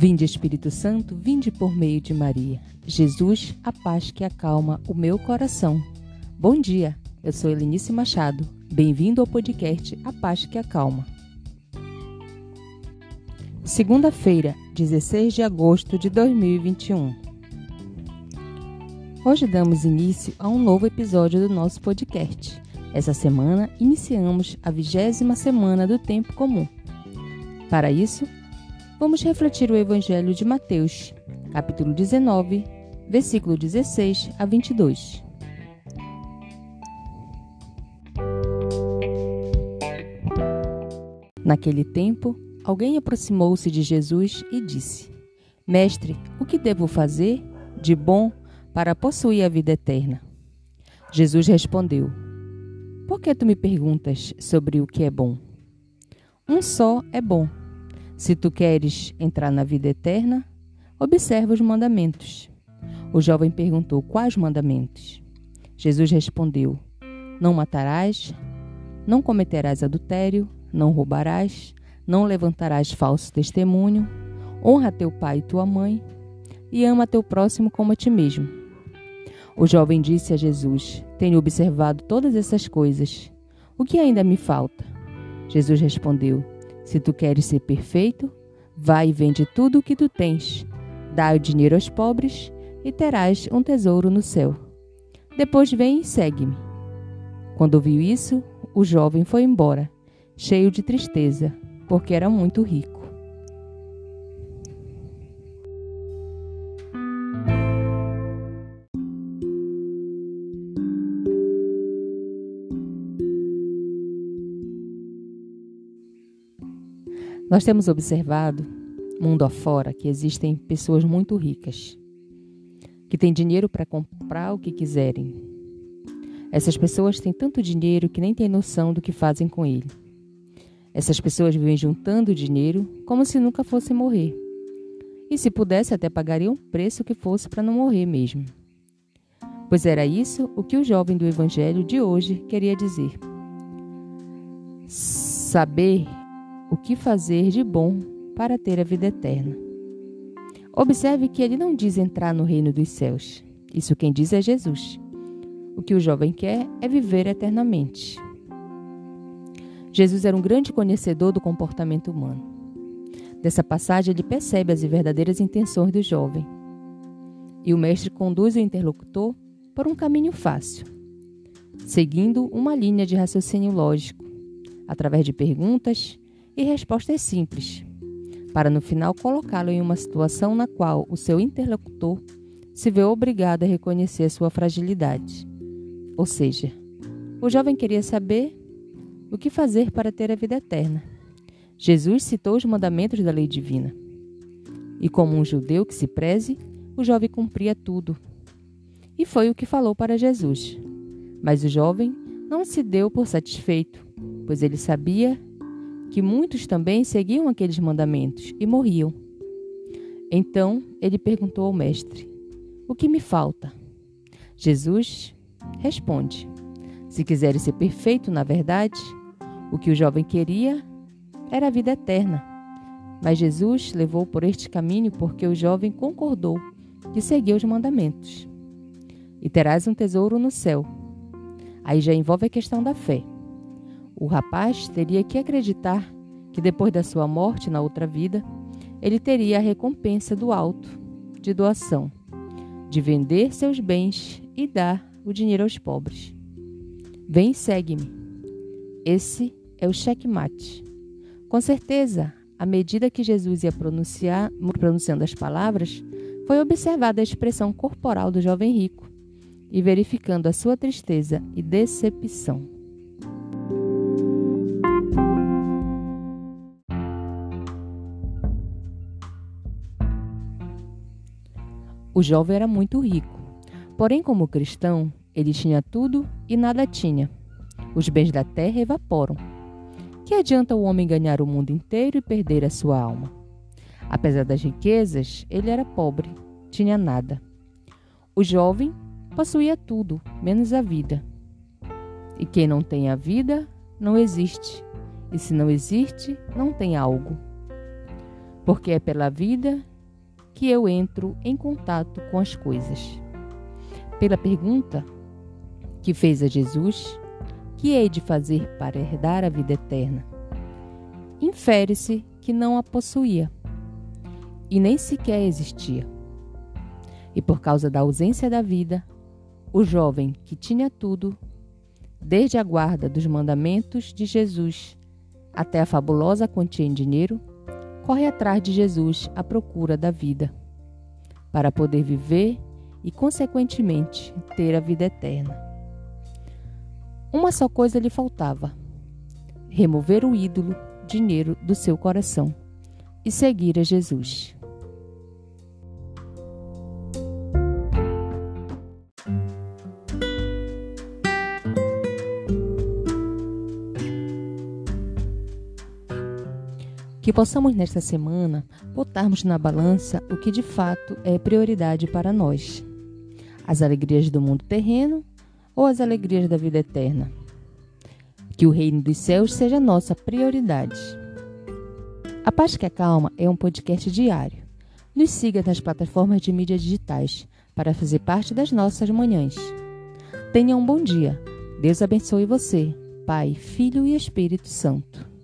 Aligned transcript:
Vinde 0.00 0.24
Espírito 0.24 0.70
Santo, 0.70 1.16
vinde 1.16 1.50
por 1.50 1.74
meio 1.74 2.00
de 2.00 2.14
Maria. 2.14 2.60
Jesus, 2.86 3.52
a 3.64 3.72
paz 3.72 4.12
que 4.12 4.22
acalma 4.22 4.80
o 4.86 4.94
meu 4.94 5.18
coração. 5.18 5.82
Bom 6.38 6.60
dia, 6.60 6.96
eu 7.20 7.32
sou 7.32 7.50
Helenice 7.50 7.92
Machado. 7.92 8.48
Bem-vindo 8.72 9.20
ao 9.20 9.26
podcast 9.26 9.98
A 10.04 10.12
Paz 10.12 10.46
que 10.46 10.56
Acalma. 10.56 11.04
Segunda-feira, 13.64 14.54
16 14.72 15.34
de 15.34 15.42
agosto 15.42 15.98
de 15.98 16.08
2021. 16.08 17.16
Hoje 19.24 19.48
damos 19.48 19.84
início 19.84 20.32
a 20.38 20.48
um 20.48 20.60
novo 20.60 20.86
episódio 20.86 21.40
do 21.40 21.52
nosso 21.52 21.80
podcast. 21.80 22.62
Essa 22.94 23.12
semana 23.12 23.68
iniciamos 23.80 24.56
a 24.62 24.70
vigésima 24.70 25.34
semana 25.34 25.88
do 25.88 25.98
Tempo 25.98 26.32
Comum. 26.34 26.68
Para 27.68 27.90
isso, 27.90 28.28
vamos 28.98 29.22
refletir 29.22 29.70
o 29.70 29.76
Evangelho 29.76 30.34
de 30.34 30.44
Mateus, 30.44 31.14
capítulo 31.52 31.94
19, 31.94 32.64
versículo 33.08 33.56
16 33.56 34.30
a 34.38 34.44
22. 34.44 35.22
Naquele 41.44 41.84
tempo, 41.84 42.36
alguém 42.64 42.96
aproximou-se 42.96 43.70
de 43.70 43.82
Jesus 43.82 44.44
e 44.50 44.60
disse: 44.60 45.10
Mestre, 45.66 46.16
o 46.40 46.44
que 46.44 46.58
devo 46.58 46.86
fazer 46.86 47.42
de 47.80 47.94
bom 47.94 48.32
para 48.74 48.94
possuir 48.94 49.44
a 49.44 49.48
vida 49.48 49.72
eterna? 49.72 50.20
Jesus 51.12 51.46
respondeu: 51.46 52.10
Por 53.06 53.20
que 53.20 53.34
tu 53.34 53.46
me 53.46 53.54
perguntas 53.54 54.34
sobre 54.38 54.80
o 54.80 54.86
que 54.86 55.04
é 55.04 55.10
bom? 55.10 55.38
Um 56.46 56.60
só 56.60 57.02
é 57.12 57.20
bom. 57.20 57.48
Se 58.18 58.34
tu 58.34 58.50
queres 58.50 59.14
entrar 59.20 59.52
na 59.52 59.62
vida 59.62 59.86
eterna, 59.86 60.44
observa 60.98 61.54
os 61.54 61.60
mandamentos. 61.60 62.50
O 63.12 63.20
jovem 63.20 63.48
perguntou: 63.48 64.02
Quais 64.02 64.36
mandamentos? 64.36 65.22
Jesus 65.76 66.10
respondeu: 66.10 66.76
Não 67.40 67.54
matarás, 67.54 68.34
não 69.06 69.22
cometerás 69.22 69.84
adultério, 69.84 70.48
não 70.72 70.90
roubarás, 70.90 71.72
não 72.04 72.24
levantarás 72.24 72.90
falso 72.90 73.32
testemunho, 73.32 74.08
honra 74.64 74.90
teu 74.90 75.12
pai 75.12 75.38
e 75.38 75.42
tua 75.42 75.64
mãe, 75.64 76.02
e 76.72 76.84
ama 76.84 77.06
teu 77.06 77.22
próximo 77.22 77.70
como 77.70 77.92
a 77.92 77.96
ti 77.96 78.10
mesmo. 78.10 78.48
O 79.56 79.64
jovem 79.64 80.00
disse 80.00 80.34
a 80.34 80.36
Jesus: 80.36 81.04
Tenho 81.20 81.38
observado 81.38 82.02
todas 82.02 82.34
essas 82.34 82.66
coisas. 82.66 83.30
O 83.78 83.84
que 83.84 83.96
ainda 83.96 84.24
me 84.24 84.36
falta? 84.36 84.84
Jesus 85.48 85.80
respondeu: 85.80 86.57
se 86.88 86.98
tu 86.98 87.12
queres 87.12 87.44
ser 87.44 87.60
perfeito, 87.60 88.32
vai 88.74 89.10
e 89.10 89.12
vende 89.12 89.44
tudo 89.54 89.78
o 89.78 89.82
que 89.82 89.94
tu 89.94 90.08
tens, 90.08 90.66
dá 91.14 91.34
o 91.34 91.38
dinheiro 91.38 91.74
aos 91.74 91.90
pobres 91.90 92.50
e 92.82 92.90
terás 92.90 93.46
um 93.52 93.62
tesouro 93.62 94.08
no 94.08 94.22
céu. 94.22 94.56
Depois 95.36 95.70
vem 95.70 96.00
e 96.00 96.04
segue-me. 96.04 96.56
Quando 97.58 97.74
ouviu 97.74 98.00
isso, 98.00 98.42
o 98.74 98.84
jovem 98.84 99.22
foi 99.22 99.42
embora, 99.42 99.90
cheio 100.34 100.70
de 100.70 100.82
tristeza, 100.82 101.54
porque 101.86 102.14
era 102.14 102.30
muito 102.30 102.62
rico. 102.62 102.97
Nós 117.50 117.64
temos 117.64 117.88
observado, 117.88 118.62
mundo 119.18 119.42
afora, 119.42 119.94
que 119.94 120.06
existem 120.06 120.54
pessoas 120.54 121.02
muito 121.02 121.34
ricas, 121.34 121.98
que 123.08 123.16
têm 123.16 123.32
dinheiro 123.32 123.70
para 123.70 123.86
comprar 123.86 124.52
o 124.52 124.58
que 124.58 124.70
quiserem. 124.70 125.34
Essas 126.52 126.76
pessoas 126.76 127.18
têm 127.18 127.32
tanto 127.32 127.62
dinheiro 127.62 128.06
que 128.08 128.20
nem 128.20 128.34
têm 128.34 128.50
noção 128.50 128.92
do 128.92 129.00
que 129.00 129.12
fazem 129.12 129.48
com 129.48 129.64
ele. 129.64 129.86
Essas 130.92 131.20
pessoas 131.20 131.54
vivem 131.54 131.76
juntando 131.76 132.34
dinheiro 132.34 132.86
como 133.06 133.24
se 133.24 133.40
nunca 133.40 133.64
fossem 133.64 133.96
morrer. 133.96 134.36
E 135.30 135.38
se 135.38 135.50
pudesse, 135.50 135.94
até 135.94 136.10
pagariam 136.10 136.52
o 136.52 136.56
preço 136.56 137.02
que 137.02 137.14
fosse 137.14 137.48
para 137.48 137.62
não 137.62 137.72
morrer 137.72 138.04
mesmo. 138.04 138.44
Pois 139.70 139.86
era 139.86 140.04
isso 140.04 140.50
o 140.54 140.62
que 140.62 140.76
o 140.76 140.84
jovem 140.84 141.16
do 141.16 141.24
Evangelho 141.24 141.82
de 141.82 141.98
hoje 141.98 142.44
queria 142.46 142.76
dizer. 142.76 143.12
Saber 144.86 146.06
o 146.70 146.76
que 146.76 146.94
fazer 146.94 147.50
de 147.50 147.64
bom 147.64 148.00
para 148.36 148.58
ter 148.58 148.78
a 148.78 148.84
vida 148.84 149.06
eterna. 149.06 149.56
Observe 150.72 151.28
que 151.28 151.42
ele 151.42 151.56
não 151.56 151.74
diz 151.74 151.98
entrar 151.98 152.32
no 152.32 152.44
reino 152.44 152.72
dos 152.72 152.88
céus. 152.88 153.42
Isso 153.72 153.96
quem 153.96 154.12
diz 154.12 154.32
é 154.32 154.40
Jesus. 154.40 155.00
O 155.76 155.82
que 155.82 155.94
o 155.94 156.00
jovem 156.00 156.32
quer 156.32 156.68
é 156.80 156.88
viver 156.88 157.26
eternamente. 157.26 158.18
Jesus 159.92 160.24
era 160.24 160.36
um 160.36 160.40
grande 160.40 160.72
conhecedor 160.72 161.32
do 161.32 161.40
comportamento 161.40 162.10
humano. 162.10 162.44
Dessa 163.42 163.64
passagem, 163.64 164.12
ele 164.12 164.22
percebe 164.22 164.72
as 164.72 164.82
verdadeiras 164.82 165.40
intenções 165.40 165.92
do 165.92 166.02
jovem. 166.02 166.46
E 167.64 167.72
o 167.72 167.78
mestre 167.78 168.10
conduz 168.10 168.56
o 168.56 168.60
interlocutor 168.60 169.34
por 169.74 169.86
um 169.86 169.94
caminho 169.94 170.32
fácil, 170.32 170.86
seguindo 171.86 172.46
uma 172.46 172.74
linha 172.74 173.06
de 173.06 173.14
raciocínio 173.14 173.72
lógico, 173.72 174.24
através 174.86 175.24
de 175.24 175.32
perguntas 175.32 176.17
e 176.58 176.64
respostas 176.64 177.22
simples, 177.22 177.84
para 178.52 178.68
no 178.68 178.80
final 178.80 179.14
colocá-lo 179.14 179.70
em 179.70 179.80
uma 179.80 179.94
situação 179.94 180.56
na 180.56 180.66
qual 180.66 181.06
o 181.08 181.16
seu 181.16 181.38
interlocutor 181.38 182.20
se 182.74 182.90
vê 182.90 183.04
obrigado 183.04 183.62
a 183.62 183.66
reconhecer 183.66 184.24
a 184.24 184.28
sua 184.30 184.50
fragilidade. 184.50 185.46
Ou 186.16 186.26
seja, 186.26 186.72
o 187.40 187.48
jovem 187.48 187.76
queria 187.76 188.02
saber 188.02 188.58
o 189.30 189.38
que 189.38 189.50
fazer 189.50 189.92
para 189.92 190.10
ter 190.10 190.32
a 190.32 190.34
vida 190.34 190.56
eterna. 190.56 191.00
Jesus 191.78 192.24
citou 192.24 192.56
os 192.56 192.64
mandamentos 192.64 193.22
da 193.22 193.30
lei 193.30 193.46
divina. 193.46 193.94
E 195.00 195.08
como 195.08 195.36
um 195.36 195.44
judeu 195.44 195.86
que 195.86 195.94
se 195.94 196.08
preze, 196.08 196.58
o 196.96 197.04
jovem 197.04 197.28
cumpria 197.28 197.72
tudo. 197.72 198.16
E 199.16 199.24
foi 199.24 199.48
o 199.48 199.54
que 199.54 199.64
falou 199.64 199.94
para 199.94 200.18
Jesus. 200.18 200.76
Mas 201.40 201.62
o 201.62 201.68
jovem 201.68 202.12
não 202.50 202.64
se 202.64 202.82
deu 202.82 203.08
por 203.08 203.28
satisfeito, 203.28 204.04
pois 204.44 204.60
ele 204.60 204.76
sabia 204.76 205.40
que 206.10 206.22
muitos 206.22 206.66
também 206.66 207.04
seguiam 207.04 207.48
aqueles 207.48 207.78
mandamentos 207.78 208.54
e 208.58 208.66
morriam. 208.66 209.12
Então 210.30 210.82
ele 211.00 211.18
perguntou 211.18 211.64
ao 211.64 211.72
Mestre: 211.72 212.28
O 212.86 212.94
que 212.94 213.08
me 213.08 213.20
falta? 213.20 213.72
Jesus 214.56 215.34
responde: 215.78 216.48
Se 217.08 217.24
quiseres 217.24 217.62
ser 217.62 217.72
perfeito 217.72 218.30
na 218.30 218.42
verdade, 218.42 219.00
o 219.72 219.78
que 219.78 219.90
o 219.90 219.94
jovem 219.94 220.24
queria 220.24 220.82
era 221.50 221.68
a 221.68 221.70
vida 221.70 221.92
eterna. 221.92 222.44
Mas 223.22 223.38
Jesus 223.38 223.92
levou 223.92 224.24
por 224.24 224.44
este 224.44 224.68
caminho 224.68 225.10
porque 225.10 225.46
o 225.46 225.54
jovem 225.54 225.90
concordou 225.90 226.58
de 227.12 227.20
seguir 227.20 227.54
os 227.54 227.64
mandamentos. 227.64 228.48
E 229.40 229.48
terás 229.48 229.86
um 229.86 229.94
tesouro 229.94 230.38
no 230.38 230.50
céu. 230.50 230.84
Aí 231.84 232.00
já 232.00 232.12
envolve 232.12 232.46
a 232.46 232.50
questão 232.50 232.82
da 232.82 232.94
fé. 232.94 233.22
O 234.20 234.26
rapaz 234.26 234.88
teria 234.88 235.22
que 235.22 235.38
acreditar 235.38 236.12
que 236.52 236.60
depois 236.60 236.92
da 236.92 237.04
sua 237.04 237.28
morte 237.28 237.70
na 237.70 237.80
outra 237.80 238.04
vida, 238.04 238.44
ele 239.00 239.20
teria 239.20 239.58
a 239.58 239.60
recompensa 239.60 240.34
do 240.34 240.50
alto, 240.50 240.88
de 241.40 241.54
doação, 241.54 242.10
de 242.90 243.00
vender 243.00 243.54
seus 243.54 243.78
bens 243.78 244.42
e 244.56 244.66
dar 244.66 245.08
o 245.24 245.32
dinheiro 245.32 245.62
aos 245.62 245.78
pobres. 245.78 246.34
Vem 247.28 247.54
segue-me. 247.54 248.10
Esse 249.04 249.54
é 249.78 249.86
o 249.86 249.92
checkmate. 249.92 250.82
Com 251.48 251.60
certeza, 251.60 252.34
à 252.58 252.66
medida 252.66 253.10
que 253.10 253.22
Jesus 253.22 253.62
ia 253.62 253.70
pronunciando 253.70 255.22
as 255.22 255.32
palavras, 255.32 256.02
foi 256.48 256.58
observada 256.58 257.20
a 257.20 257.22
expressão 257.22 257.72
corporal 257.72 258.32
do 258.32 258.40
jovem 258.40 258.72
rico 258.72 259.08
e 259.70 259.80
verificando 259.80 260.48
a 260.48 260.52
sua 260.52 260.76
tristeza 260.76 261.40
e 261.54 261.62
decepção. 261.62 262.77
O 272.18 272.22
jovem 272.22 272.56
era 272.56 272.66
muito 272.66 272.98
rico. 272.98 273.38
Porém, 273.96 274.24
como 274.24 274.48
cristão, 274.48 275.12
ele 275.32 275.52
tinha 275.52 275.80
tudo 275.80 276.28
e 276.48 276.56
nada 276.56 276.84
tinha. 276.84 277.30
Os 277.94 278.08
bens 278.08 278.32
da 278.32 278.42
terra 278.42 278.80
evaporam. 278.80 279.36
Que 280.26 280.34
adianta 280.34 280.74
o 280.74 280.82
homem 280.82 281.06
ganhar 281.06 281.40
o 281.40 281.46
mundo 281.46 281.70
inteiro 281.70 282.18
e 282.18 282.20
perder 282.20 282.64
a 282.64 282.70
sua 282.70 283.00
alma? 283.00 283.30
Apesar 284.10 284.44
das 284.44 284.60
riquezas, 284.60 285.46
ele 285.48 285.70
era 285.70 285.84
pobre, 285.84 286.28
tinha 286.72 286.98
nada. 286.98 287.40
O 288.34 288.42
jovem 288.42 288.92
possuía 289.36 289.76
tudo, 289.76 290.20
menos 290.42 290.72
a 290.72 290.82
vida. 290.82 291.24
E 292.36 292.44
quem 292.44 292.66
não 292.66 292.82
tem 292.82 293.10
a 293.10 293.14
vida, 293.14 293.68
não 294.00 294.18
existe. 294.18 294.84
E 295.30 295.38
se 295.38 295.54
não 295.54 295.70
existe, 295.70 296.36
não 296.56 296.72
tem 296.72 296.96
algo. 296.96 297.38
porque 298.64 298.90
é 298.90 298.98
pela 298.98 299.30
vida 299.30 299.80
que 300.58 300.68
eu 300.68 300.88
entro 300.88 301.36
em 301.44 301.56
contato 301.56 302.20
com 302.32 302.38
as 302.40 302.56
coisas. 302.56 303.16
Pela 304.18 304.36
pergunta 304.36 305.04
que 306.02 306.12
fez 306.12 306.42
a 306.42 306.48
Jesus, 306.48 307.16
que 307.76 307.90
hei 307.92 308.08
de 308.08 308.20
fazer 308.20 308.66
para 308.76 308.98
herdar 308.98 309.44
a 309.44 309.48
vida 309.48 309.74
eterna? 309.74 310.26
Infere-se 311.40 312.24
que 312.40 312.52
não 312.52 312.76
a 312.76 312.82
possuía 312.82 313.48
e 314.68 314.80
nem 314.80 314.98
sequer 314.98 315.46
existia. 315.46 316.04
E 317.36 317.40
por 317.40 317.60
causa 317.60 317.88
da 317.88 318.00
ausência 318.00 318.50
da 318.50 318.60
vida, 318.60 319.04
o 319.72 319.84
jovem 319.84 320.34
que 320.44 320.56
tinha 320.56 320.90
tudo, 320.90 321.38
desde 322.20 322.58
a 322.58 322.64
guarda 322.64 323.08
dos 323.08 323.24
mandamentos 323.28 324.12
de 324.12 324.26
Jesus 324.26 324.98
até 325.52 325.80
a 325.80 325.86
fabulosa 325.86 326.48
quantia 326.48 326.84
em 326.84 326.92
dinheiro, 326.92 327.40
corre 328.08 328.26
atrás 328.26 328.62
de 328.62 328.72
Jesus 328.72 329.30
à 329.36 329.44
procura 329.44 329.94
da 329.94 330.10
vida, 330.10 330.50
para 331.52 331.70
poder 331.70 332.02
viver 332.02 332.58
e, 333.04 333.12
consequentemente, 333.12 334.32
ter 334.56 334.74
a 334.74 334.80
vida 334.80 335.04
eterna. 335.04 335.54
Uma 337.30 337.52
só 337.52 337.68
coisa 337.68 337.98
lhe 337.98 338.08
faltava: 338.08 338.74
remover 339.68 340.24
o 340.24 340.34
ídolo, 340.34 340.74
dinheiro, 341.06 341.54
do 341.62 341.74
seu 341.74 341.98
coração 341.98 342.54
e 343.26 343.30
seguir 343.30 343.78
a 343.78 343.82
Jesus. 343.82 344.56
Que 357.28 357.32
possamos 357.34 357.76
nesta 357.76 358.00
semana 358.00 358.64
botarmos 358.94 359.44
na 359.44 359.58
balança 359.58 360.24
o 360.30 360.36
que 360.38 360.50
de 360.50 360.62
fato 360.62 361.14
é 361.22 361.38
prioridade 361.38 362.06
para 362.06 362.32
nós: 362.32 362.82
as 363.66 363.82
alegrias 363.82 364.30
do 364.30 364.40
mundo 364.40 364.64
terreno 364.64 365.22
ou 365.76 365.84
as 365.84 366.00
alegrias 366.00 366.48
da 366.48 366.56
vida 366.56 366.78
eterna. 366.78 367.30
Que 368.56 368.66
o 368.66 368.70
reino 368.70 369.02
dos 369.02 369.18
céus 369.18 369.52
seja 369.52 369.78
nossa 369.78 370.14
prioridade. 370.14 370.98
A 372.46 372.50
Paz 372.50 372.78
que 372.78 372.86
Acalma 372.86 373.30
é 373.36 373.46
um 373.46 373.54
podcast 373.54 374.10
diário. 374.10 374.62
Nos 375.14 375.28
siga 375.28 375.62
nas 375.62 375.80
plataformas 375.80 376.40
de 376.40 376.50
mídias 376.50 376.80
digitais 376.80 377.46
para 377.74 377.92
fazer 377.92 378.20
parte 378.20 378.54
das 378.54 378.72
nossas 378.72 379.10
manhãs. 379.10 379.54
Tenha 380.50 380.74
um 380.74 380.86
bom 380.86 381.04
dia. 381.04 381.38
Deus 381.82 382.00
abençoe 382.00 382.46
você, 382.46 382.96
Pai, 383.26 383.52
Filho 383.52 384.06
e 384.06 384.16
Espírito 384.16 384.66
Santo. 384.66 385.37